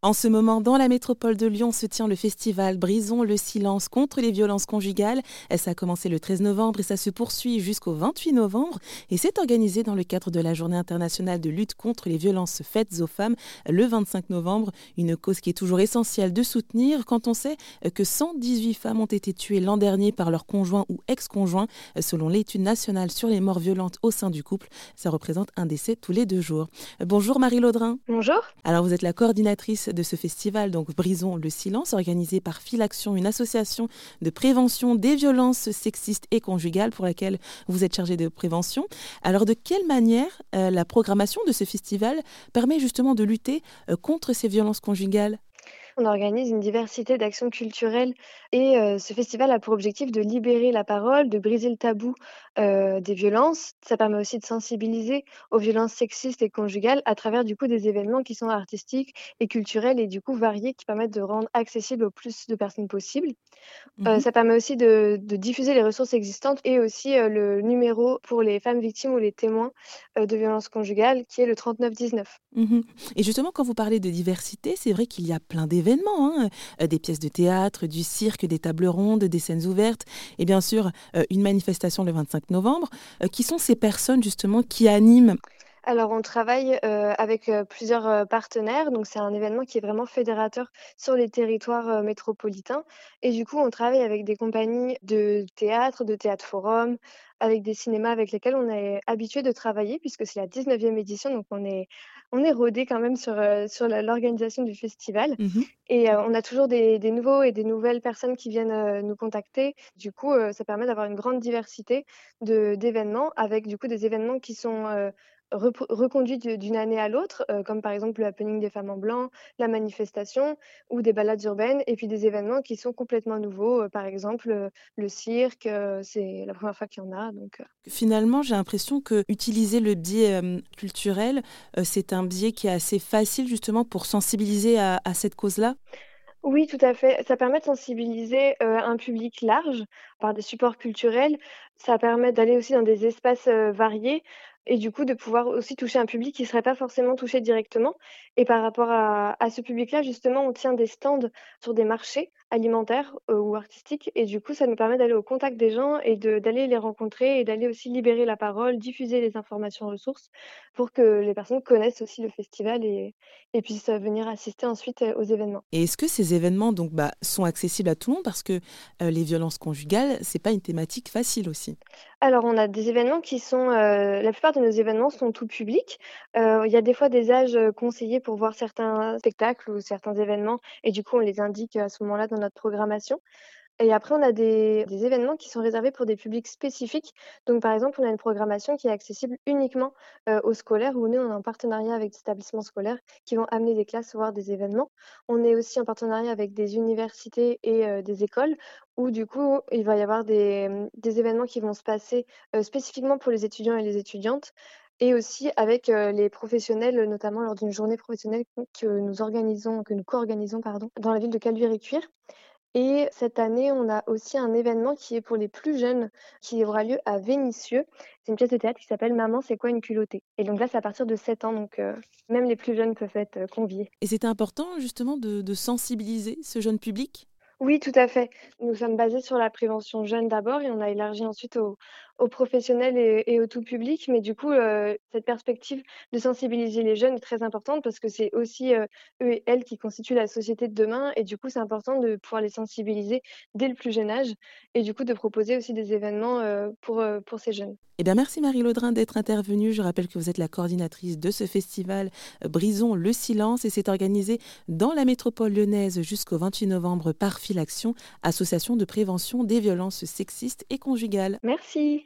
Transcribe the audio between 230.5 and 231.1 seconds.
et on a